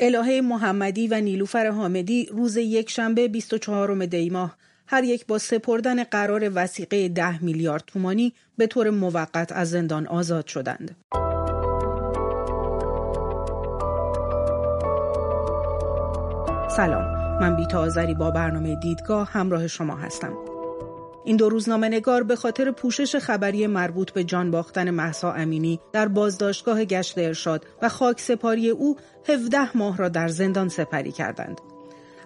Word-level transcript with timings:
الهه 0.00 0.40
محمدی 0.40 1.08
و 1.08 1.20
نیلوفر 1.20 1.70
حامدی 1.70 2.26
روز 2.26 2.56
یک 2.56 2.90
شنبه 2.90 3.28
24 3.28 4.04
دی 4.06 4.30
ماه. 4.30 4.56
هر 4.86 5.04
یک 5.04 5.26
با 5.26 5.38
سپردن 5.38 6.04
قرار 6.04 6.50
وسیقه 6.54 7.08
10 7.08 7.44
میلیارد 7.44 7.84
تومانی 7.86 8.32
به 8.56 8.66
طور 8.66 8.90
موقت 8.90 9.52
از 9.52 9.70
زندان 9.70 10.06
آزاد 10.06 10.46
شدند. 10.46 10.96
سلام. 16.76 17.20
من 17.40 17.56
بیتا 17.56 17.80
آذری 17.80 18.14
با 18.14 18.30
برنامه 18.30 18.76
دیدگاه 18.76 19.30
همراه 19.32 19.66
شما 19.66 19.96
هستم. 19.96 20.49
این 21.24 21.36
دو 21.36 21.48
روزنامه 21.48 21.88
نگار 21.88 22.22
به 22.22 22.36
خاطر 22.36 22.70
پوشش 22.70 23.16
خبری 23.16 23.66
مربوط 23.66 24.10
به 24.10 24.24
جان 24.24 24.50
باختن 24.50 24.90
محسا 24.90 25.32
امینی 25.32 25.80
در 25.92 26.08
بازداشتگاه 26.08 26.84
گشت 26.84 27.18
ارشاد 27.18 27.66
و 27.82 27.88
خاک 27.88 28.20
سپاری 28.20 28.70
او 28.70 28.96
17 29.28 29.76
ماه 29.76 29.96
را 29.96 30.08
در 30.08 30.28
زندان 30.28 30.68
سپری 30.68 31.12
کردند. 31.12 31.60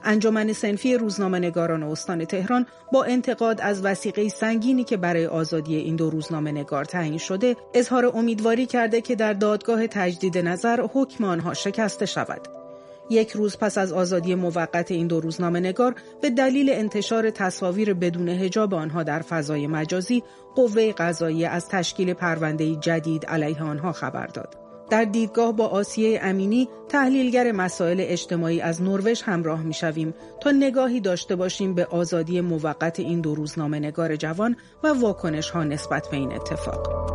انجمن 0.04 0.52
سنفی 0.52 0.94
روزنامه 0.96 1.38
نگاران 1.38 1.82
استان 1.82 2.24
تهران 2.24 2.66
با 2.92 3.04
انتقاد 3.04 3.60
از 3.60 3.84
وسیقه 3.84 4.28
سنگینی 4.28 4.84
که 4.84 4.96
برای 4.96 5.26
آزادی 5.26 5.76
این 5.76 5.96
دو 5.96 6.10
روزنامه 6.10 6.52
نگار 6.52 6.84
تعیین 6.84 7.18
شده 7.18 7.56
اظهار 7.74 8.06
امیدواری 8.14 8.66
کرده 8.66 9.00
که 9.00 9.16
در 9.16 9.32
دادگاه 9.32 9.86
تجدید 9.86 10.38
نظر 10.38 10.86
حکم 10.92 11.24
آنها 11.24 11.54
شکسته 11.54 12.06
شود. 12.06 12.63
یک 13.10 13.30
روز 13.30 13.56
پس 13.58 13.78
از 13.78 13.92
آزادی 13.92 14.34
موقت 14.34 14.90
این 14.90 15.06
دو 15.06 15.20
روزنامه 15.20 15.60
نگار 15.60 15.94
به 16.22 16.30
دلیل 16.30 16.70
انتشار 16.70 17.30
تصاویر 17.30 17.94
بدون 17.94 18.28
هجاب 18.28 18.74
آنها 18.74 19.02
در 19.02 19.22
فضای 19.22 19.66
مجازی 19.66 20.22
قوه 20.56 20.92
قضایی 20.92 21.44
از 21.44 21.68
تشکیل 21.68 22.14
پرونده 22.14 22.76
جدید 22.76 23.26
علیه 23.26 23.62
آنها 23.62 23.92
خبر 23.92 24.26
داد. 24.26 24.56
در 24.90 25.04
دیدگاه 25.04 25.52
با 25.52 25.66
آسیه 25.66 26.20
امینی 26.22 26.68
تحلیلگر 26.88 27.52
مسائل 27.52 27.96
اجتماعی 28.00 28.60
از 28.60 28.82
نروژ 28.82 29.22
همراه 29.22 29.62
می 29.62 29.74
شویم 29.74 30.14
تا 30.40 30.50
نگاهی 30.50 31.00
داشته 31.00 31.36
باشیم 31.36 31.74
به 31.74 31.86
آزادی 31.86 32.40
موقت 32.40 33.00
این 33.00 33.20
دو 33.20 33.34
روزنامه 33.34 33.78
نگار 33.78 34.16
جوان 34.16 34.56
و 34.82 34.88
واکنش 34.88 35.50
ها 35.50 35.64
نسبت 35.64 36.08
به 36.10 36.16
این 36.16 36.32
اتفاق. 36.32 37.13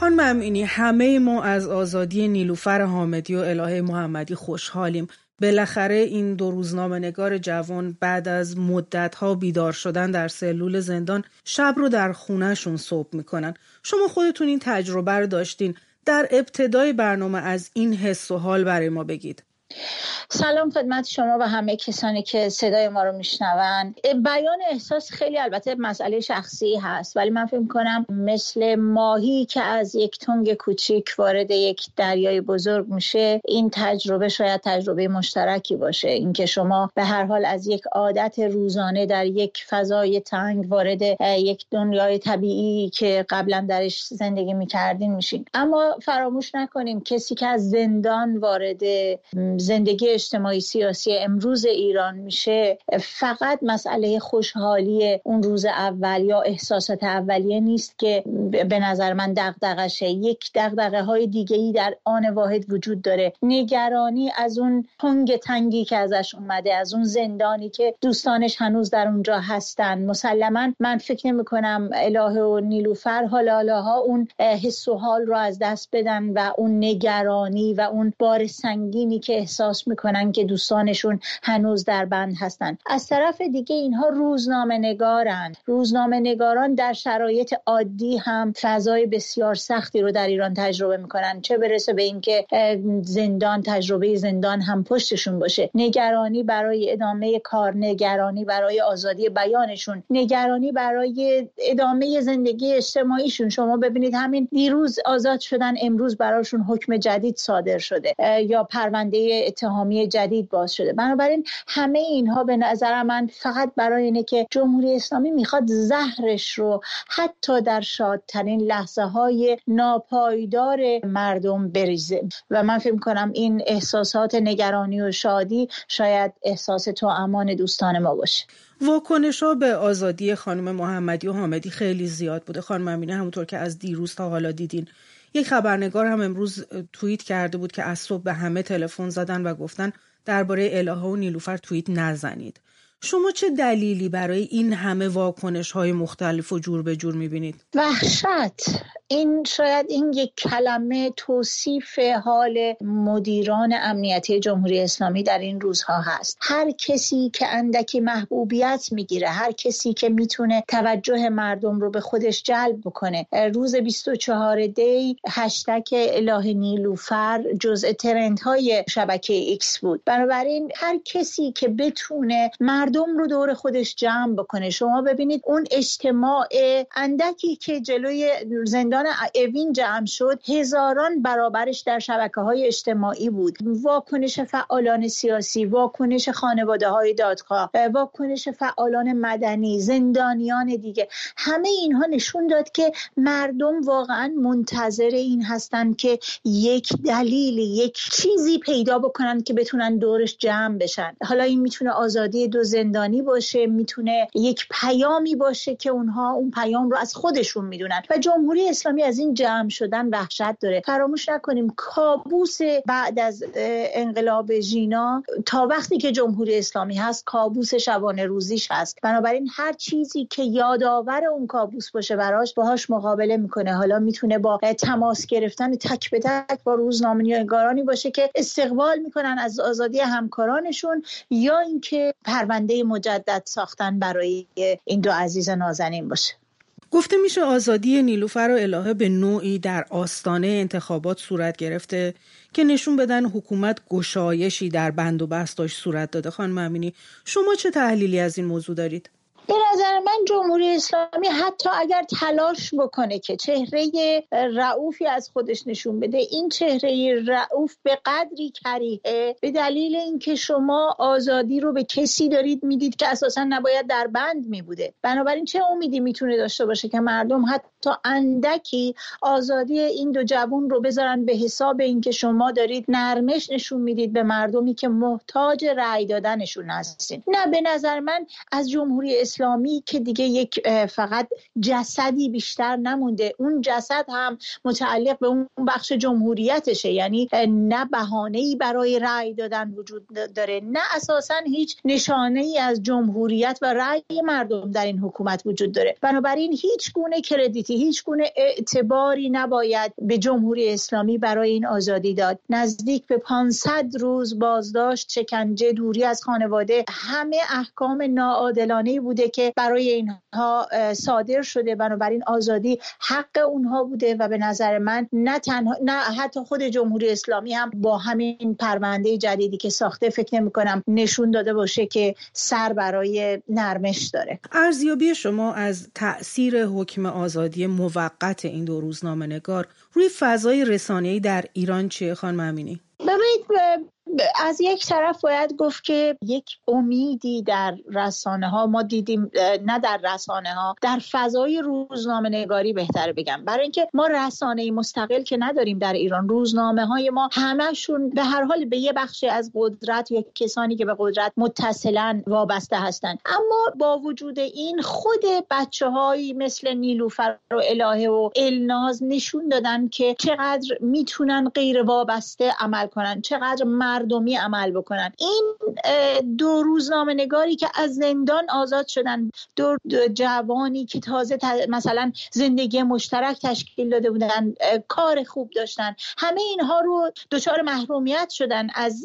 خانم 0.00 0.20
امینی 0.20 0.62
همه 0.62 1.18
ما 1.18 1.42
از 1.42 1.68
آزادی 1.68 2.28
نیلوفر 2.28 2.82
حامدی 2.82 3.34
و 3.34 3.38
الهه 3.38 3.80
محمدی 3.80 4.34
خوشحالیم. 4.34 5.08
بالاخره 5.42 5.94
این 5.94 6.34
دو 6.34 6.50
روزنامه 6.50 6.98
نگار 6.98 7.38
جوان 7.38 7.96
بعد 8.00 8.28
از 8.28 8.58
مدت 8.58 9.14
ها 9.14 9.34
بیدار 9.34 9.72
شدن 9.72 10.10
در 10.10 10.28
سلول 10.28 10.80
زندان 10.80 11.24
شب 11.44 11.74
رو 11.76 11.88
در 11.88 12.12
خونهشون 12.12 12.76
صبح 12.76 13.08
می‌کنن. 13.12 13.54
شما 13.82 14.08
خودتون 14.08 14.48
این 14.48 14.58
تجربه 14.62 15.12
رو 15.12 15.26
داشتین. 15.26 15.74
در 16.06 16.28
ابتدای 16.30 16.92
برنامه 16.92 17.38
از 17.38 17.70
این 17.74 17.94
حس 17.94 18.30
و 18.30 18.36
حال 18.36 18.64
برای 18.64 18.88
ما 18.88 19.04
بگید. 19.04 19.42
سلام 20.30 20.70
خدمت 20.70 21.06
شما 21.06 21.36
و 21.40 21.48
همه 21.48 21.76
کسانی 21.76 22.22
که 22.22 22.48
صدای 22.48 22.88
ما 22.88 23.04
رو 23.04 23.12
میشنون. 23.12 23.94
بیان 24.24 24.58
احساس 24.70 25.10
خیلی 25.10 25.38
البته 25.38 25.74
مسئله 25.74 26.20
شخصی 26.20 26.76
هست 26.76 27.16
ولی 27.16 27.30
من 27.30 27.46
فکر 27.46 27.66
کنم 27.66 28.06
مثل 28.08 28.74
ماهی 28.74 29.44
که 29.44 29.60
از 29.60 29.94
یک 29.94 30.18
تنگ 30.18 30.54
کوچیک 30.54 31.14
وارد 31.18 31.50
یک 31.50 31.86
دریای 31.96 32.40
بزرگ 32.40 32.88
میشه 32.88 33.40
این 33.44 33.70
تجربه 33.72 34.28
شاید 34.28 34.60
تجربه 34.64 35.08
مشترکی 35.08 35.76
باشه. 35.76 36.08
اینکه 36.08 36.46
شما 36.46 36.90
به 36.94 37.04
هر 37.04 37.24
حال 37.24 37.44
از 37.44 37.66
یک 37.66 37.82
عادت 37.92 38.38
روزانه 38.38 39.06
در 39.06 39.26
یک 39.26 39.64
فضای 39.68 40.20
تنگ 40.20 40.72
وارد 40.72 41.02
یک 41.20 41.66
دنیای 41.70 42.18
طبیعی 42.18 42.90
که 42.90 43.26
قبلا 43.28 43.66
درش 43.68 44.06
زندگی 44.06 44.54
می‌کردین 44.54 45.14
میشین. 45.14 45.44
اما 45.54 45.94
فراموش 46.02 46.54
نکنیم 46.54 47.00
کسی 47.00 47.34
که 47.34 47.46
از 47.46 47.70
زندان 47.70 48.36
وارد 48.36 48.82
زندگی 49.56 50.15
اجتماعی 50.16 50.60
سیاسی 50.60 51.12
امروز 51.18 51.64
ایران 51.64 52.14
میشه 52.14 52.78
فقط 53.00 53.58
مسئله 53.62 54.18
خوشحالی 54.18 55.20
اون 55.24 55.42
روز 55.42 55.64
اول 55.64 56.24
یا 56.24 56.40
احساسات 56.40 57.04
اولیه 57.04 57.60
نیست 57.60 57.98
که 57.98 58.22
به 58.68 58.78
نظر 58.78 59.12
من 59.12 59.34
دغدغشه 59.36 60.08
یک 60.08 60.50
دغدغه 60.54 61.02
های 61.02 61.26
دیگه 61.26 61.56
ای 61.56 61.72
در 61.72 61.96
آن 62.04 62.34
واحد 62.34 62.72
وجود 62.72 63.02
داره. 63.02 63.32
نگرانی 63.42 64.32
از 64.36 64.58
اون 64.58 64.88
تنگ 64.98 65.36
تنگی 65.36 65.84
که 65.84 65.96
ازش 65.96 66.34
اومده 66.34 66.74
از 66.74 66.94
اون 66.94 67.04
زندانی 67.04 67.70
که 67.70 67.94
دوستانش 68.00 68.56
هنوز 68.58 68.90
در 68.90 69.06
اونجا 69.06 69.38
هستن. 69.38 70.04
مسلما 70.06 70.72
من 70.80 70.98
فکر 70.98 71.28
نمی 71.28 71.44
کنم 71.44 71.90
الهه 71.94 72.42
و 72.42 72.60
نیلوفر 72.60 73.24
حالا 73.24 73.82
ها 73.82 73.98
اون 73.98 74.28
حس 74.38 74.88
و 74.88 74.94
حال 74.94 75.22
رو 75.22 75.36
از 75.36 75.58
دست 75.58 75.88
بدن 75.92 76.28
و 76.28 76.52
اون 76.56 76.84
نگرانی 76.84 77.74
و 77.74 77.80
اون 77.80 78.12
بار 78.18 78.46
سنگینی 78.46 79.18
که 79.18 79.38
احساس 79.38 79.88
می‌کنن 79.96 80.32
که 80.32 80.44
دوستانشون 80.44 81.20
هنوز 81.42 81.84
در 81.84 82.04
بند 82.04 82.34
هستن. 82.40 82.78
از 82.86 83.06
طرف 83.06 83.40
دیگه 83.40 83.76
اینها 83.76 84.08
روزنامه 84.08 84.78
نگارن 84.78 85.52
روزنامه 85.66 86.20
نگاران 86.20 86.74
در 86.74 86.92
شرایط 86.92 87.54
عادی 87.66 88.16
هم 88.16 88.52
فضای 88.60 89.06
بسیار 89.06 89.54
سختی 89.54 90.00
رو 90.00 90.12
در 90.12 90.26
ایران 90.26 90.54
تجربه 90.54 90.96
می‌کنن. 90.96 91.40
چه 91.40 91.58
برسه 91.58 91.92
به 91.92 92.02
اینکه 92.02 92.46
زندان 93.02 93.62
تجربه 93.62 94.16
زندان 94.16 94.60
هم 94.60 94.84
پشتشون 94.84 95.38
باشه. 95.38 95.70
نگرانی 95.74 96.42
برای 96.42 96.92
ادامه 96.92 97.38
کار 97.38 97.72
نگرانی 97.76 98.44
برای 98.44 98.80
آزادی 98.80 99.28
بیانشون 99.28 100.02
نگرانی 100.10 100.72
برای 100.72 101.48
ادامه 101.58 102.20
زندگی 102.20 102.72
اجتماعیشون. 102.72 103.48
شما 103.48 103.76
ببینید 103.76 104.14
همین 104.14 104.48
دیروز 104.50 104.98
آزاد 105.06 105.40
شدن 105.40 105.74
امروز 105.82 106.16
براشون 106.16 106.60
حکم 106.60 106.96
جدید 106.96 107.36
صادر 107.36 107.78
شده 107.78 108.14
یا 108.42 108.64
پرونده 108.64 109.44
اتهامی 109.86 110.08
جدید 110.08 110.48
باز 110.48 110.72
شده. 110.72 110.92
بنابراین 110.92 111.44
همه 111.68 111.98
اینها 111.98 112.44
به 112.44 112.56
نظر 112.56 113.02
من 113.02 113.26
فقط 113.26 113.72
برای 113.76 114.04
اینه 114.04 114.22
که 114.22 114.46
جمهوری 114.50 114.94
اسلامی 114.94 115.30
می‌خواد 115.30 115.66
زهرش 115.66 116.58
رو 116.58 116.80
حتی 117.08 117.60
در 117.60 117.80
شادترین 117.80 118.60
لحظه 118.60 119.02
های 119.02 119.58
ناپایدار 119.66 120.78
مردم 121.04 121.68
بریزه. 121.68 122.22
و 122.50 122.62
من 122.62 122.78
فکر 122.78 122.98
کنم 122.98 123.30
این 123.34 123.62
احساسات 123.66 124.34
نگرانی 124.34 125.02
و 125.02 125.12
شادی 125.12 125.68
شاید 125.88 126.32
احساس 126.42 126.84
تو 126.84 127.06
امان 127.06 127.54
دوستان 127.54 127.98
ما 127.98 128.14
باشه. 128.14 128.46
واکنش 128.80 129.42
ها 129.42 129.54
به 129.54 129.74
آزادی 129.74 130.34
خانم 130.34 130.72
محمدی 130.72 131.28
و 131.28 131.32
حامدی 131.32 131.70
خیلی 131.70 132.06
زیاد 132.06 132.42
بوده. 132.42 132.60
خانم 132.60 132.88
امینه 132.88 133.14
همونطور 133.14 133.44
که 133.44 133.56
از 133.56 133.78
دیروز 133.78 134.14
تا 134.14 134.28
حالا 134.28 134.52
دیدین. 134.52 134.88
یک 135.36 135.48
خبرنگار 135.48 136.06
هم 136.06 136.20
امروز 136.20 136.64
توییت 136.92 137.22
کرده 137.22 137.58
بود 137.58 137.72
که 137.72 137.82
از 137.82 137.98
صبح 137.98 138.22
به 138.22 138.32
همه 138.32 138.62
تلفن 138.62 139.10
زدن 139.10 139.42
و 139.42 139.54
گفتن 139.54 139.92
درباره 140.24 140.68
الهه 140.72 141.02
و 141.02 141.16
نیلوفر 141.16 141.56
توییت 141.56 141.90
نزنید. 141.90 142.60
شما 143.02 143.30
چه 143.30 143.50
دلیلی 143.50 144.08
برای 144.08 144.48
این 144.50 144.72
همه 144.72 145.08
واکنش 145.08 145.72
های 145.72 145.92
مختلف 145.92 146.52
و 146.52 146.58
جور 146.58 146.82
به 146.82 146.96
جور 146.96 147.14
می‌بینید؟ 147.14 147.64
وحشت. 147.74 148.62
این 149.08 149.44
شاید 149.44 149.86
این 149.88 150.12
یک 150.12 150.32
کلمه 150.38 151.12
توصیف 151.16 151.98
حال 152.24 152.74
مدیران 152.80 153.74
امنیتی 153.82 154.40
جمهوری 154.40 154.80
اسلامی 154.80 155.22
در 155.22 155.38
این 155.38 155.60
روزها 155.60 156.00
هست. 156.00 156.38
هر 156.40 156.70
کسی 156.70 157.30
که 157.34 157.46
اندکی 157.48 158.00
محبوبیت 158.00 158.88
می‌گیره 158.92 159.28
هر 159.28 159.52
کسی 159.52 159.94
که 159.94 160.08
می‌تونه 160.08 160.64
توجه 160.68 161.28
مردم 161.28 161.80
رو 161.80 161.90
به 161.90 162.00
خودش 162.00 162.42
جلب 162.42 162.80
بکنه. 162.84 163.26
روز 163.54 163.76
24 163.76 164.66
دی 164.66 165.16
هشتگ 165.28 165.88
الهه 165.92 166.52
نیلوفر 166.52 167.44
جزء 167.60 167.92
trend 167.92 168.40
های 168.40 168.84
شبکه 168.88 169.34
ایکس 169.34 169.78
بود. 169.78 170.02
بنابراین 170.04 170.72
هر 170.76 170.98
کسی 171.04 171.52
که 171.52 171.68
بتونه 171.68 172.50
مردم 172.86 173.18
رو 173.18 173.26
دور 173.26 173.54
خودش 173.54 173.94
جمع 173.94 174.34
بکنه. 174.34 174.70
شما 174.70 175.02
ببینید 175.02 175.42
اون 175.44 175.64
اجتماع 175.70 176.46
اندکی 176.96 177.56
که 177.56 177.80
جلوی 177.80 178.30
زندان 178.64 179.06
اوین 179.34 179.72
جمع 179.72 180.06
شد 180.06 180.40
هزاران 180.48 181.22
برابرش 181.22 181.80
در 181.80 181.98
شبکه 181.98 182.40
های 182.40 182.66
اجتماعی 182.66 183.30
بود. 183.30 183.58
واکنش 183.82 184.40
فعالان 184.40 185.08
سیاسی 185.08 185.64
واکنش 185.64 186.28
خانواده 186.28 186.88
های 186.88 187.14
دادخواه 187.14 187.70
واکنش 187.94 188.48
فعالان 188.48 189.12
مدنی 189.12 189.80
زندانیان 189.80 190.66
دیگه 190.66 191.08
همه 191.36 191.68
اینها 191.68 192.06
نشون 192.10 192.46
داد 192.46 192.70
که 192.70 192.92
مردم 193.16 193.80
واقعا 193.80 194.32
منتظر 194.42 195.10
این 195.12 195.42
هستند 195.42 195.96
که 195.96 196.18
یک 196.44 196.88
دلیلی 197.04 197.62
یک 197.62 197.94
چیزی 198.12 198.58
پیدا 198.58 198.98
بکنن 198.98 199.42
که 199.42 199.54
بتونن 199.54 199.98
دورش 199.98 200.36
جمع 200.36 200.78
بشن. 200.78 201.16
حالا 201.24 201.44
این 201.44 201.60
می‌تونه 201.60 201.90
آزادی 201.90 202.48
دو 202.48 202.64
زندانی 202.76 203.22
باشه 203.22 203.66
می‌تونه 203.66 204.28
یک 204.34 204.66
پیامی 204.70 205.36
باشه 205.36 205.76
که 205.76 205.90
اونها 205.90 206.32
اون 206.32 206.50
پیام 206.50 206.90
رو 206.90 206.96
از 206.96 207.14
خودشون 207.14 207.64
می‌دونن. 207.64 208.02
و 208.10 208.18
جمهوری 208.18 208.68
اسلامی 208.68 209.02
از 209.02 209.18
این 209.18 209.34
جمع 209.34 209.68
شدن 209.68 210.08
وحشت 210.08 210.60
داره. 210.60 210.82
فراموش 210.86 211.28
نکنیم 211.28 211.72
کابوس 211.76 212.58
بعد 212.86 213.18
از 213.18 213.44
انقلاب 213.56 214.60
ژینا 214.60 215.22
تا 215.46 215.66
وقتی 215.70 215.98
که 215.98 216.12
جمهوری 216.12 216.58
اسلامی 216.58 216.94
هست 216.94 217.24
کابوس 217.24 217.74
شبانه 217.74 218.24
روزیش 218.24 218.68
هست. 218.70 218.98
بنابراین 219.02 219.48
هر 219.56 219.72
چیزی 219.72 220.24
که 220.24 220.42
یادآور 220.42 221.24
اون 221.24 221.46
کابوس 221.46 221.90
باشه 221.90 222.16
براش 222.16 222.54
باهاش 222.54 222.90
مقابله 222.90 223.36
می‌کنه. 223.36 223.74
حالا 223.74 223.98
می‌تونه 223.98 224.38
با 224.38 224.60
تماس 224.78 225.26
گرفتن 225.26 225.74
تک 225.74 226.10
به 226.10 226.18
تک 226.18 226.64
با 226.64 226.74
روزنامه‌نگارانی 226.74 227.82
باشه 227.82 228.10
که 228.10 228.30
استقبال 228.34 228.98
می‌کنن 228.98 229.36
از 229.38 229.60
آزادی 229.60 230.00
همکارانشون 230.00 231.02
یا 231.30 231.58
اینکه 231.58 232.14
پرونده 232.24 232.65
مجدد 232.72 233.42
ساختن 233.44 233.98
برای 233.98 234.46
این 234.84 235.00
دو 235.00 235.10
عزیز 235.10 235.48
نازنین 235.48 236.08
باشه 236.08 236.34
گفته 236.90 237.16
میشه 237.16 237.42
آزادی 237.42 238.02
نیلوفر 238.02 238.48
و 238.50 238.62
الهه 238.62 238.94
به 238.94 239.08
نوعی 239.08 239.58
در 239.58 239.86
آستانه 239.90 240.46
انتخابات 240.46 241.18
صورت 241.18 241.56
گرفته 241.56 242.14
که 242.52 242.64
نشون 242.64 242.96
بدن 242.96 243.24
حکومت 243.24 243.78
گشایشی 243.88 244.68
در 244.68 244.90
بند 244.90 245.22
و 245.22 245.26
بستاش 245.26 245.76
صورت 245.76 246.10
داده 246.10 246.30
خانم 246.30 246.58
امینی 246.58 246.94
شما 247.24 247.54
چه 247.54 247.70
تحلیلی 247.70 248.20
از 248.20 248.38
این 248.38 248.46
موضوع 248.46 248.76
دارید؟ 248.76 249.10
به 249.48 249.54
نظر 249.72 249.98
من 249.98 250.24
جمهوری 250.28 250.76
اسلامی 250.76 251.28
حتی 251.28 251.68
اگر 251.72 252.02
تلاش 252.20 252.74
بکنه 252.74 253.18
که 253.18 253.36
چهره 253.36 253.90
رعوفی 254.32 255.06
از 255.06 255.30
خودش 255.32 255.66
نشون 255.66 256.00
بده 256.00 256.18
این 256.18 256.48
چهره 256.48 257.22
رعوف 257.26 257.76
به 257.82 257.98
قدری 258.04 258.50
کریهه 258.50 259.36
به 259.40 259.50
دلیل 259.50 259.96
اینکه 259.96 260.34
شما 260.34 260.96
آزادی 260.98 261.60
رو 261.60 261.72
به 261.72 261.84
کسی 261.84 262.28
دارید 262.28 262.64
می‌دید 262.64 262.96
که 262.96 263.08
اساسا 263.08 263.44
نباید 263.48 263.86
در 263.86 264.06
بند 264.06 264.46
می 264.46 264.62
بوده 264.62 264.94
بنابراین 265.02 265.44
چه 265.44 265.64
امیدی 265.64 266.00
می‌تونه 266.00 266.36
داشته 266.36 266.66
باشه 266.66 266.88
که 266.88 267.00
مردم 267.00 267.44
حتی 267.44 267.90
اندکی 268.04 268.94
آزادی 269.22 269.80
این 269.80 270.12
دو 270.12 270.22
جوون 270.22 270.70
رو 270.70 270.80
بذارن 270.80 271.24
به 271.24 271.32
حساب 271.32 271.80
اینکه 271.80 272.10
شما 272.10 272.50
دارید 272.50 272.84
نرمش 272.88 273.50
نشون 273.50 273.80
می‌دید 273.80 274.12
به 274.12 274.22
مردمی 274.22 274.74
که 274.74 274.88
محتاج 274.88 275.64
رأی 275.64 276.06
دادنشون 276.06 276.70
هستین؟ 276.70 277.22
نه 277.28 277.46
به 277.46 277.60
نظر 277.60 278.00
من 278.00 278.26
از 278.52 278.70
جمهوری 278.70 279.20
اسلامی 279.20 279.35
اسلامی 279.36 279.82
که 279.86 280.00
دیگه 280.00 280.24
یک 280.24 280.68
فقط 280.86 281.28
جسدی 281.60 282.28
بیشتر 282.28 282.76
نمونده. 282.76 283.34
اون 283.38 283.60
جسد 283.60 284.04
هم 284.08 284.38
متعلق 284.64 285.18
به 285.18 285.26
اون 285.26 285.48
بخش 285.68 285.92
جمهوریتشه. 285.92 286.92
یعنی 286.92 287.28
نه 287.48 287.84
بهانه 287.84 288.38
ای 288.38 288.56
برای 288.56 288.98
رأی 288.98 289.34
دادن 289.34 289.70
وجود 289.70 290.06
داره 290.34 290.60
نه 290.64 290.80
اساسا 290.94 291.34
هیچ 291.46 291.76
نشانه 291.84 292.40
ای 292.40 292.58
از 292.58 292.82
جمهوریت 292.82 293.58
و 293.62 293.74
رأی 293.74 294.02
مردم 294.24 294.70
در 294.70 294.86
این 294.86 294.98
حکومت 294.98 295.42
وجود 295.46 295.72
داره. 295.72 295.96
بنابراین 296.00 296.52
هیچ 296.52 296.92
گونه 296.92 297.20
کردیتی 297.20 297.76
هیچ 297.76 298.04
گونه 298.04 298.32
اعتباری 298.36 299.30
نباید 299.30 299.92
به 299.98 300.18
جمهوری 300.18 300.72
اسلامی 300.72 301.18
برای 301.18 301.50
این 301.50 301.66
آزادی 301.66 302.14
داد. 302.14 302.38
نزدیک 302.50 303.06
به 303.06 303.18
500 303.18 303.86
روز 304.00 304.38
بازداشت 304.38 305.10
شکنجه 305.10 305.72
دوری 305.72 306.04
از 306.04 306.22
خانواده 306.22 306.84
همه 306.88 307.36
احکام 307.50 308.02
ناعادلانه 308.02 309.00
بوده 309.00 309.25
که 309.28 309.52
برای 309.56 309.88
اینها 309.88 310.68
صادر 310.92 311.42
شده. 311.42 311.74
بنابراین 311.74 312.22
آزادی 312.26 312.78
حق 313.00 313.48
اونها 313.48 313.84
بوده 313.84 314.14
و 314.14 314.28
به 314.28 314.38
نظر 314.38 314.78
من 314.78 315.08
نه 315.12 315.38
تنها 315.38 315.76
نه 315.84 315.92
حتی 315.92 316.40
خود 316.40 316.62
جمهوری 316.62 317.10
اسلامی 317.10 317.54
هم 317.54 317.70
با 317.74 317.98
همین 317.98 318.56
پرونده 318.60 319.18
جدیدی 319.18 319.56
که 319.56 319.70
ساخته 319.70 320.10
فکر 320.10 320.40
نمی 320.40 320.50
کنم 320.50 320.82
نشون 320.88 321.30
داده 321.30 321.54
باشه 321.54 321.86
که 321.86 322.14
سر 322.32 322.72
برای 322.72 323.42
نرمش 323.48 324.10
داره. 324.14 324.40
ارزیابی 324.52 325.14
شما 325.14 325.52
از 325.52 325.88
تاثیر 325.94 326.64
حکم 326.64 327.06
آزادی 327.06 327.66
موقت 327.66 328.44
این 328.44 328.64
دو 328.64 328.80
روزنامه 328.80 329.26
نگار 329.26 329.68
روی 329.92 330.08
فضای 330.08 330.64
رسانه‌ای 330.64 331.20
در 331.20 331.44
ایران 331.52 331.88
چیه 331.88 332.14
خانم 332.14 332.40
امینی؟ 332.40 332.80
ببینید 333.00 333.46
از 334.44 334.60
یک 334.60 334.86
طرف 334.86 335.20
باید 335.20 335.56
گفت 335.56 335.84
که 335.84 336.16
یک 336.22 336.58
امیدی 336.68 337.42
در 337.42 337.76
رسانه 337.92 338.48
ها 338.48 338.66
ما 338.66 338.82
دیدیم 338.82 339.30
نه 339.64 339.78
در 339.78 340.00
رسانه 340.04 340.54
ها 340.54 340.74
در 340.82 341.00
فضای 341.10 341.60
روزنامه 341.60 342.28
نگاری 342.28 342.72
بهتر 342.72 343.12
بگم. 343.12 343.44
برای 343.44 343.62
اینکه 343.62 343.88
ما 343.94 344.06
رسانه 344.06 344.70
مستقل 344.70 345.22
که 345.22 345.36
نداریم 345.40 345.78
در 345.78 345.92
ایران 345.92 346.28
روزنامه 346.28 346.86
های 346.86 347.10
ما 347.10 347.28
همشون 347.32 348.10
به 348.10 348.22
هر 348.22 348.44
حال 348.44 348.64
به 348.64 348.78
یه 348.78 348.92
بخشی 348.92 349.28
از 349.28 349.52
قدرت 349.54 350.10
یا 350.10 350.24
کسانی 350.34 350.76
که 350.76 350.84
به 350.84 350.96
قدرت 350.98 351.32
متصلا 351.36 352.22
وابسته 352.26 352.76
هستند. 352.76 353.18
اما 353.26 353.72
با 353.78 353.98
وجود 353.98 354.38
این 354.38 354.82
خود 354.82 355.22
بچه 355.50 355.88
هایی 355.88 356.32
مثل 356.32 356.74
نیلوفر 356.74 357.36
و 357.50 357.60
الهه 357.70 358.08
و 358.08 358.30
الناز 358.36 359.02
نشون 359.02 359.48
دادن 359.48 359.88
که 359.88 360.14
چقدر 360.18 360.78
می‌تونن 360.80 361.48
غیر 361.48 361.82
وابسته 361.82 362.52
عمل 362.60 362.86
کنن 362.86 363.20
چقدر 363.20 363.64
مردمی 364.26 364.36
عمل 364.36 364.70
بکنن. 364.70 365.12
این 365.18 365.56
دو 366.36 366.62
روزنامه 366.62 367.14
نگاری 367.14 367.56
که 367.56 367.68
از 367.74 367.94
زندان 367.94 368.50
آزاد 368.50 368.86
شدن 368.86 369.30
دو 369.56 369.76
جوانی 370.14 370.86
که 370.86 371.00
تازه 371.00 371.38
مثلا 371.68 372.12
زندگی 372.32 372.82
مشترک 372.82 373.38
تشکیل 373.42 373.90
داده 373.90 374.10
بودن 374.10 374.54
کار 374.88 375.24
خوب 375.24 375.50
داشتن 375.50 375.96
همه 376.18 376.40
اینها 376.40 376.80
رو 376.80 377.10
دچار 377.30 377.62
محرومیت 377.62 378.30
شدن 378.30 378.68
از 378.74 379.02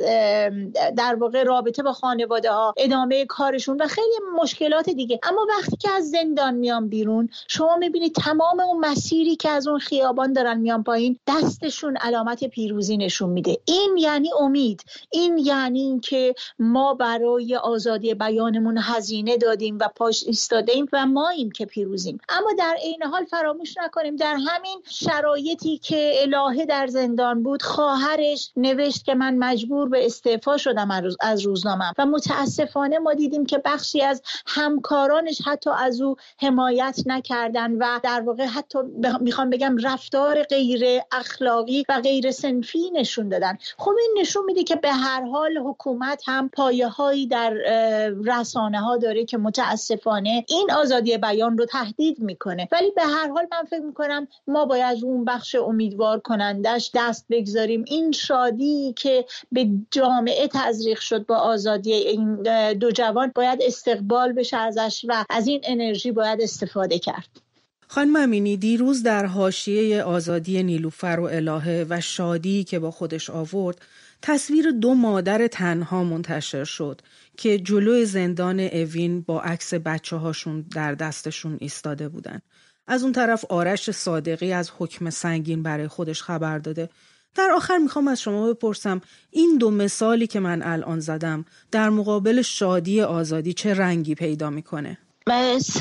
در 0.98 1.16
واقع 1.16 1.44
رابطه 1.44 1.84
با 1.84 1.94
خانواده 1.94 2.52
ها 2.52 2.74
ادامه 2.78 3.26
کارشون 3.26 3.82
و 3.82 3.88
خیلی 3.88 4.16
مشکلات 4.42 4.90
دیگه. 4.90 5.20
اما 5.24 5.46
وقتی 5.58 5.78
که 5.78 5.92
از 5.92 6.10
زندان 6.10 6.54
میان 6.54 6.90
بیرون 6.90 7.30
شما 7.48 7.76
می‌بینید 7.76 8.16
تمام 8.16 8.60
اون 8.60 8.86
مسیری 8.86 9.36
که 9.36 9.50
از 9.50 9.68
اون 9.68 9.80
خیابان 9.80 10.34
دارن 10.34 10.60
میان 10.60 10.84
پایین 10.84 11.20
دستشون 11.28 11.98
علامت 11.98 12.44
پیروزی 12.44 12.98
نشون 12.98 13.30
میده. 13.30 13.58
این 13.66 13.98
یعنی 13.98 14.30
امید. 14.40 14.84
این 15.12 15.38
یعنی 15.38 16.00
که 16.00 16.36
ما 16.60 16.94
برای 16.94 17.56
آزادی 17.56 18.14
بیانمون 18.14 18.78
هزینه 18.78 19.38
دادیم 19.38 19.78
و 19.82 19.88
پاش 19.96 20.24
ایستادیم 20.28 20.86
و 20.94 21.06
ماییم 21.06 21.52
که 21.52 21.66
پیروزیم. 21.66 22.20
اما 22.30 22.54
در 22.58 22.78
عین 22.84 23.04
حال 23.04 23.26
فراموش 23.26 23.78
نکنیم 23.78 24.16
در 24.16 24.36
همین 24.36 24.82
شرایطی 24.90 25.78
که 25.78 26.14
الهه 26.22 26.66
در 26.66 26.88
زندان 26.88 27.44
بود 27.44 27.62
خواهرش 27.62 28.52
نوشت 28.56 29.06
که 29.06 29.16
من 29.16 29.38
مجبور 29.38 29.90
به 29.90 30.06
استعفا 30.06 30.58
شدم 30.58 30.92
از 31.22 31.42
روزنامه 31.46 31.86
و 31.98 32.06
متاسفانه 32.06 33.00
ما 33.00 33.14
دیدیم 33.14 33.46
که 33.46 33.62
بخشی 33.66 34.02
از 34.02 34.22
همکارانش 34.48 35.42
حتی 35.46 35.70
از 35.70 36.02
او 36.02 36.16
حمایت 36.42 37.00
نکردن 37.06 37.72
و 37.72 38.00
در 38.04 38.22
واقع 38.22 38.46
حتی 38.46 38.80
می‌خوام 39.22 39.50
بگم 39.50 39.78
رفتار 39.84 40.44
غیر 40.44 41.02
اخلاقی 41.12 41.86
و 41.90 42.02
غیر 42.02 42.32
سنفی 42.32 42.92
نشون 42.92 43.30
دادن. 43.30 43.58
خب 43.78 43.92
این 44.02 44.18
نشون 44.22 44.46
میده 44.46 44.64
که 44.64 44.76
به 44.76 44.94
هر 45.02 45.26
حال 45.26 45.58
حکومت 45.58 46.24
هم 46.26 46.50
پایه 46.50 46.88
هایی 46.88 47.28
در 47.28 47.54
رسانه 48.26 48.80
ها 48.80 48.98
داره 48.98 49.26
که 49.26 49.38
متاسفانه 49.38 50.46
این 50.50 50.72
آزادی 50.72 51.18
بیان 51.18 51.58
رو 51.58 51.66
تهدید 51.66 52.20
می‌کنه. 52.20 52.68
ولی 52.72 52.92
به 52.92 53.04
هر 53.04 53.30
حال 53.30 53.48
من 53.52 53.64
فکر 53.70 53.82
می‌کنم 53.82 54.28
ما 54.48 54.66
باید 54.66 55.04
اون 55.04 55.26
بخش 55.26 55.56
امیدوار 55.56 56.20
کنندش 56.20 56.92
دست 56.96 57.26
بگذاریم. 57.30 57.86
این 57.88 58.12
شادی 58.12 58.94
که 58.98 59.26
به 59.52 59.70
جامعه 59.92 60.48
تزریق 60.48 61.00
شد 61.00 61.26
با 61.26 61.36
آزادی 61.36 61.94
این 61.94 62.44
دو 62.74 62.92
جوان 62.92 63.32
باید 63.36 63.60
استقبال 63.62 64.34
بشه 64.34 64.58
ازش 64.58 65.06
و 65.08 65.26
از 65.30 65.48
این 65.48 65.62
انرژی 65.64 66.12
باید 66.12 66.42
استفاده 66.42 67.00
کرد. 67.00 67.28
خانم 67.88 68.16
امینی 68.16 68.58
دیروز 68.58 69.04
در 69.04 69.26
حاشیه 69.26 70.04
آزادی 70.04 70.64
نیلوفر 70.64 71.20
و 71.20 71.24
الهه 71.24 71.86
و 71.90 72.02
شادی 72.02 72.64
که 72.64 72.80
با 72.80 72.92
خودش 72.92 73.30
آورد 73.30 73.82
تصویر 74.22 74.72
دو 74.72 74.94
مادر 74.94 75.48
تنها 75.48 76.04
منتشر 76.04 76.64
شد 76.64 77.02
که 77.38 77.60
جلوی 77.60 78.06
زندان 78.06 78.60
اوین 78.60 79.22
با 79.22 79.42
عکس 79.42 79.74
بچه 79.74 80.16
هاشون 80.16 80.62
در 80.62 80.96
دستشون 80.96 81.58
ایستاده 81.62 82.10
بودن. 82.10 82.42
از 82.88 83.04
اون 83.04 83.12
طرف 83.12 83.46
آرش 83.46 83.92
صادقی 83.92 84.54
از 84.54 84.72
حکم 84.78 85.10
سنگین 85.10 85.64
برای 85.64 85.88
خودش 85.88 86.22
خبر 86.22 86.60
داده. 86.60 86.90
در 87.36 87.52
آخر 87.56 87.78
می‌خوام 87.78 88.08
از 88.08 88.22
شما 88.22 88.54
بپرسم 88.54 89.02
این 89.30 89.58
دو 89.58 89.72
مثالی 89.72 90.28
که 90.28 90.40
من 90.40 90.62
الان 90.62 91.00
زدم 91.00 91.46
در 91.72 91.90
مقابل 91.90 92.42
شادی 92.42 93.02
آزادی 93.02 93.54
چه 93.54 93.74
رنگی 93.74 94.16
پیدا 94.16 94.50
می‌کنه؟ 94.50 94.98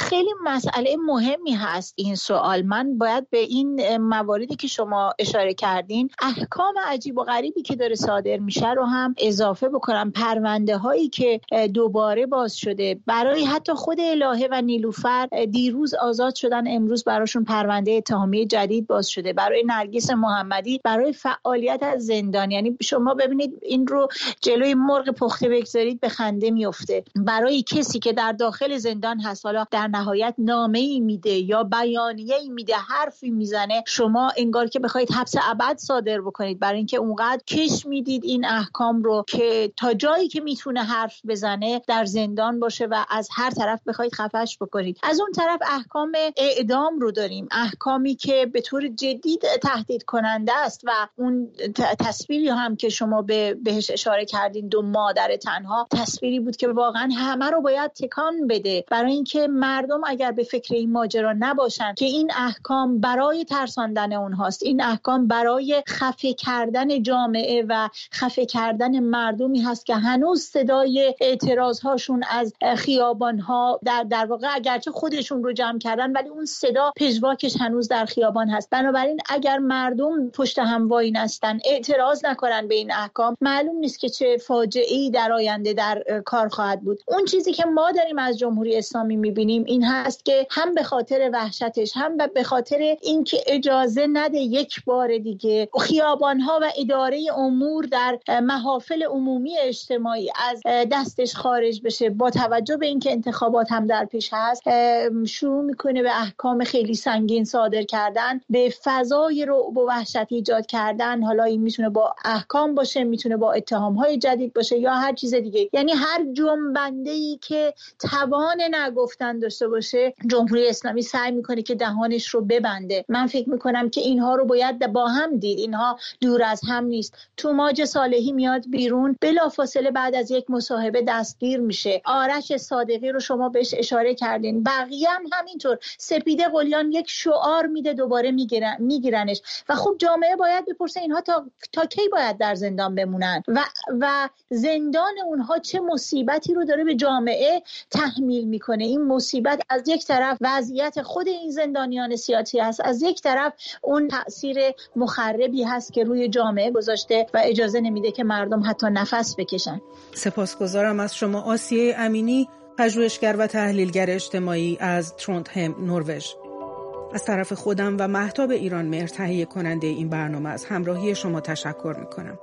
خیلی 0.01 0.31
مسئله 0.45 0.97
مهمی 1.07 1.53
هست 1.53 1.95
این 1.97 2.15
سوال. 2.15 2.63
من 2.63 2.99
باید 2.99 3.31
به 3.31 3.39
این 3.39 3.97
مواردی 3.97 4.57
که 4.57 4.67
شما 4.67 5.13
اشاره 5.19 5.55
کردین 5.55 6.11
احکام 6.23 6.75
عجیب 6.87 7.19
و 7.19 7.25
غریبی 7.25 7.63
که 7.63 7.77
داره 7.77 7.95
صادر 7.95 8.37
میشه 8.37 8.73
رو 8.73 8.85
هم 8.85 9.15
اضافه 9.19 9.69
بکنم. 9.69 10.11
پرونده 10.13 10.77
هایی 10.77 11.09
که 11.09 11.41
دوباره 11.75 12.27
باز 12.27 12.57
شده. 12.57 13.01
برای 13.07 13.45
حتی 13.45 13.73
خود 13.73 14.01
الهه 14.01 14.49
و 14.51 14.63
نیلوفر 14.63 15.29
دیروز 15.51 15.95
آزاد 15.95 16.35
شدن 16.35 16.69
امروز 16.69 17.05
براشون 17.05 17.45
پرونده 17.45 17.93
اتهامی 17.93 18.47
جدید 18.47 18.87
باز 18.87 19.09
شده. 19.09 19.33
برای 19.33 19.65
نرگس 19.67 20.11
محمدی 20.11 20.81
برای 20.85 21.13
فعالیت 21.13 21.83
از 21.83 22.07
زندان. 22.07 22.51
یعنی 22.51 22.77
شما 22.83 23.15
ببینید 23.15 23.59
این 23.63 23.87
رو 23.87 24.09
جلوی 24.41 24.75
مرغ 24.75 25.11
پخته 25.11 25.49
بگذارید 25.49 26.01
به 26.01 26.09
خنده 26.09 26.51
میفته 26.51 27.05
برای 27.17 27.63
کسی 27.63 27.99
که 27.99 28.13
در 28.13 28.33
داخل 28.33 28.77
زندان 28.77 29.21
حالا 29.45 29.67
در 29.71 29.87
نهایت 29.87 30.35
نامه 30.39 30.79
ای 30.79 31.01
میده 31.01 31.31
یا 31.31 31.65
بیانیه 31.65 32.37
ای 32.37 32.49
میده 32.49 32.75
حرفی 32.75 33.31
می‌زنه 33.31 33.85
شما 33.87 34.33
انگار 34.37 34.67
که 34.67 34.79
بخواید 34.79 35.13
حبس 35.13 35.35
ابد 35.51 35.77
صادر 35.79 36.21
بکنید. 36.21 36.59
برای 36.59 36.77
اینکه 36.77 36.97
اونقدر 36.97 37.43
کش 37.47 37.87
می‌دید 37.87 38.25
این 38.25 38.45
احکام 38.45 39.03
رو 39.03 39.25
که 39.29 39.73
تا 39.77 39.95
جایی 39.95 40.29
که 40.29 40.41
می‌تونه 40.41 40.83
حرف 40.83 41.21
بزنه 41.29 41.83
در 41.89 42.05
زندان 42.05 42.61
باشه 42.61 42.87
و 42.87 43.05
از 43.11 43.29
هر 43.33 43.51
طرف 43.51 43.81
بخواید 43.87 44.15
خفش 44.15 44.59
بکنید. 44.61 44.99
از 45.03 45.21
اون 45.21 45.33
طرف 45.33 45.61
احکام 45.71 46.13
اعدام 46.37 46.99
رو 46.99 47.11
داریم. 47.11 47.49
احکامی 47.51 48.15
که 48.15 48.47
به 48.47 48.61
طور 48.61 48.89
جدی 48.89 49.39
تهدید 49.63 50.03
کننده 50.03 50.53
است 50.57 50.81
و 50.85 50.91
اون 51.17 51.49
تصویری 51.99 52.49
هم 52.49 52.77
که 52.77 52.89
شما 52.89 53.23
به 53.23 53.55
بهش 53.55 53.91
اشاره 53.91 54.25
کردین 54.25 54.69
دو 54.69 54.83
مادر 54.83 55.37
تنها 55.37 55.89
تصویری 55.91 56.41
بود 56.41 56.57
که 56.57 56.69
واقعا 56.69 57.09
همه 57.17 57.51
رو 57.51 57.61
باید 57.61 57.93
تکان 57.93 58.47
بده. 58.47 58.85
برای 58.91 59.13
اینکه 59.21 59.47
مردم 59.47 60.01
اگر 60.07 60.33
به 60.33 60.43
فکر 60.43 60.75
این 60.75 60.93
ماجرا 60.93 61.35
نباشن 61.39 61.95
که 61.95 62.05
این 62.05 62.31
احکام 62.37 63.01
برای 63.01 63.45
ترساندن 63.45 64.13
اونهاست 64.13 64.63
این 64.63 64.83
احکام 64.83 65.27
برای 65.27 65.83
خفه 65.89 66.35
کردن 66.35 67.03
جامعه 67.03 67.65
و 67.69 67.89
خفه 68.13 68.47
کردن 68.47 69.01
مردمی 69.01 69.61
هست 69.61 69.87
که 69.87 69.95
هنوز 69.95 70.43
صدای 70.43 71.15
اعتراض 71.21 71.81
هاشون 71.81 72.23
از 72.31 72.55
خیابان 72.77 73.39
ها 73.39 73.81
در 73.85 74.07
در 74.11 74.27
واقع 74.27 74.49
اگرچه 74.55 74.91
خودشون 74.91 75.45
رو 75.45 75.53
جمع 75.53 75.79
کردن 75.79 76.13
ولی 76.13 76.29
اون 76.29 76.45
صدا 76.45 76.93
پژواکش 76.97 77.57
هنوز 77.61 77.89
در 77.89 78.05
خیابان 78.05 78.49
هست. 78.49 78.71
بنابراین 78.71 79.21
اگر 79.29 79.59
مردم 79.59 80.31
پشت 80.31 80.59
هم 80.59 80.89
وای 80.89 81.11
نستن 81.11 81.59
اعتراض 81.65 82.25
نکنن 82.25 82.69
به 82.69 82.75
این 82.75 82.93
احکام 82.93 83.37
معلوم 83.41 83.77
نیست 83.77 83.99
که 83.99 84.09
چه 84.09 84.37
فاجعه 84.47 84.95
ای 84.95 85.11
در 85.11 85.33
آینده 85.33 85.73
در 85.73 86.23
کار 86.25 86.49
خواهد 86.49 86.81
بود. 86.81 86.99
اون 87.07 87.25
چیزی 87.25 87.53
که 87.53 87.65
ما 87.65 87.93
داریم 87.93 88.19
از 88.19 88.39
جمهوری 88.39 88.79
اسلامی 88.79 89.10
می‌بینیم. 89.17 89.65
این 89.65 89.85
هست 89.85 90.25
که 90.25 90.47
هم 90.51 90.75
به 90.75 90.83
خاطر 90.83 91.31
وحشتش 91.33 91.93
هم 91.97 92.17
به 92.17 92.43
خاطر 92.43 92.97
اینکه 93.03 93.41
اجازه 93.47 94.07
نده 94.13 94.39
یک 94.39 94.85
بار 94.85 95.19
دیگه 95.19 95.69
خیابان 95.81 96.41
ها 96.41 96.59
و 96.63 96.73
اداره 96.79 97.27
امور 97.37 97.85
در 97.85 98.19
محافل 98.41 99.03
عمومی 99.03 99.59
اجتماعی 99.59 100.31
از 100.51 100.63
دستش 100.93 101.35
خارج 101.35 101.81
بشه. 101.85 102.11
با 102.11 102.31
توجه 102.31 102.77
به 102.77 102.87
اینکه 102.87 103.13
انتخابات 103.13 103.73
هم 103.73 103.87
در 103.87 104.05
پیش 104.05 104.31
هست 104.33 104.63
شروع 105.27 105.65
می‌کنه 105.65 106.03
به 106.03 106.21
احکام 106.21 106.65
خیلی 106.65 106.95
سنگین 106.95 107.45
صادر 107.45 107.83
کردن 107.83 108.41
به 108.51 108.75
فضای 108.85 109.45
رو 109.45 109.73
و 109.77 109.81
وحشت 109.81 110.33
ایجاد 110.33 110.67
کردن. 110.67 111.23
حالا 111.23 111.45
این 111.45 111.61
می‌تونه 111.61 111.89
با 111.89 112.15
احکام 112.25 112.75
باشه 112.75 113.05
می‌تونه 113.05 113.37
با 113.37 113.53
اتهام 113.53 114.17
جدید 114.17 114.53
باشه 114.53 114.79
یا 114.79 114.93
هر 114.93 115.13
چیز 115.13 115.35
دیگه. 115.35 115.69
یعنی 115.73 115.93
هر 115.93 116.25
جنبنده 116.33 117.11
ای 117.11 117.39
که 117.43 117.75
توان 117.99 118.61
نگفتن 119.01 119.39
داشته 119.39 119.69
باشه 119.69 120.15
جمهوری 120.27 120.69
اسلامی 120.69 121.03
سعی 121.03 121.31
می‌کنه 121.31 121.63
که 121.63 121.75
دهانش 121.75 122.29
رو 122.29 122.41
ببنده. 122.41 123.05
من 123.09 123.27
فکر 123.27 123.51
می‌کنم 123.51 123.91
که 123.91 124.01
اینها 124.01 124.35
رو 124.35 124.45
باید 124.45 124.93
با 124.93 125.07
هم 125.07 125.37
دید. 125.37 125.59
اینها 125.59 125.99
دور 126.21 126.43
از 126.43 126.61
هم 126.69 126.85
نیست. 126.85 127.15
توماج 127.37 127.85
صالحی 127.85 128.33
میاد 128.33 128.65
بیرون 128.71 129.17
بلافاصله 129.21 129.91
بعد 129.91 130.15
از 130.15 130.31
یک 130.31 130.51
مصاحبه 130.51 131.03
دستگیر 131.09 131.61
میشه. 131.61 132.03
آرش 132.05 132.57
صادقی 132.57 133.13
رو 133.13 133.21
شما 133.21 133.49
بهش 133.49 133.75
اشاره 133.77 134.15
کردین. 134.15 134.63
بقیه 134.63 135.11
هم 135.11 135.23
همینطور. 135.33 135.79
سپیده 135.99 136.49
قلیان 136.49 136.93
یک 136.93 137.11
شعار 137.11 137.67
میده 137.67 137.93
دوباره 137.93 138.31
می‌گیرن 138.31 138.77
میگیرنش. 138.79 139.43
و 139.69 139.75
خب 139.75 139.95
جامعه 139.99 140.37
باید 140.37 140.67
بپرسه 140.67 141.01
اینها 141.01 141.21
تا, 141.21 141.47
تا 141.73 141.87
کی 141.87 142.09
باید 142.09 142.39
در 142.39 142.55
زندان 142.55 142.95
بمونن؟ 142.95 143.43
و 143.49 143.65
و 144.01 144.29
زندان 144.51 145.15
اونها 145.27 145.59
چه 145.59 145.81
مصیبتی 145.81 146.55
رو 146.55 146.65
داره 146.65 146.85
به 146.85 146.95
جامعه 146.95 147.63
تحمیل 147.91 148.45
می‌کنه؟ 148.45 148.85
این 148.91 149.07
مصیبت 149.07 149.61
از 149.69 149.89
یک 149.89 150.07
طرف 150.07 150.39
وضعیت 150.41 151.03
خود 151.03 151.29
این 151.29 151.51
زندانیان 151.51 152.17
سیاسی 152.17 152.59
هست 152.59 152.81
از 152.85 153.03
یک 153.03 153.23
طرف 153.23 153.53
اون 153.83 154.09
تاثیر 154.09 154.57
مخربی 154.97 155.63
هست 155.63 155.93
که 155.93 156.05
روی 156.05 156.29
جامعه 156.29 156.71
گذاشته 156.71 157.27
و 157.35 157.41
اجازه 157.45 157.81
نمیده 157.81 158.13
که 158.13 158.25
مردم 158.25 158.63
حتی 158.67 158.87
نفس 158.87 159.35
بکشن. 159.39 159.81
سپاسگزارم 160.15 161.01
از 161.01 161.15
شما 161.17 161.41
آسیه 161.41 161.95
امینی 161.99 162.49
پژوهشگر 162.79 163.37
و 163.39 163.47
تحلیلگر 163.47 164.11
اجتماعی 164.11 164.77
از 164.81 165.17
ترونتهم 165.17 165.75
نروژ. 165.87 166.27
از 167.15 167.25
طرف 167.25 167.53
خودم 167.53 167.97
و 168.01 168.09
محتاب 168.09 168.51
ایران 168.51 168.85
مهر 168.85 169.07
تهیه 169.07 169.45
کننده 169.45 169.87
این 169.87 170.09
برنامه 170.09 170.51
از 170.51 170.65
همراهی 170.65 171.15
شما 171.15 171.41
تشکر 171.41 171.97
می‌کنم. 172.01 172.39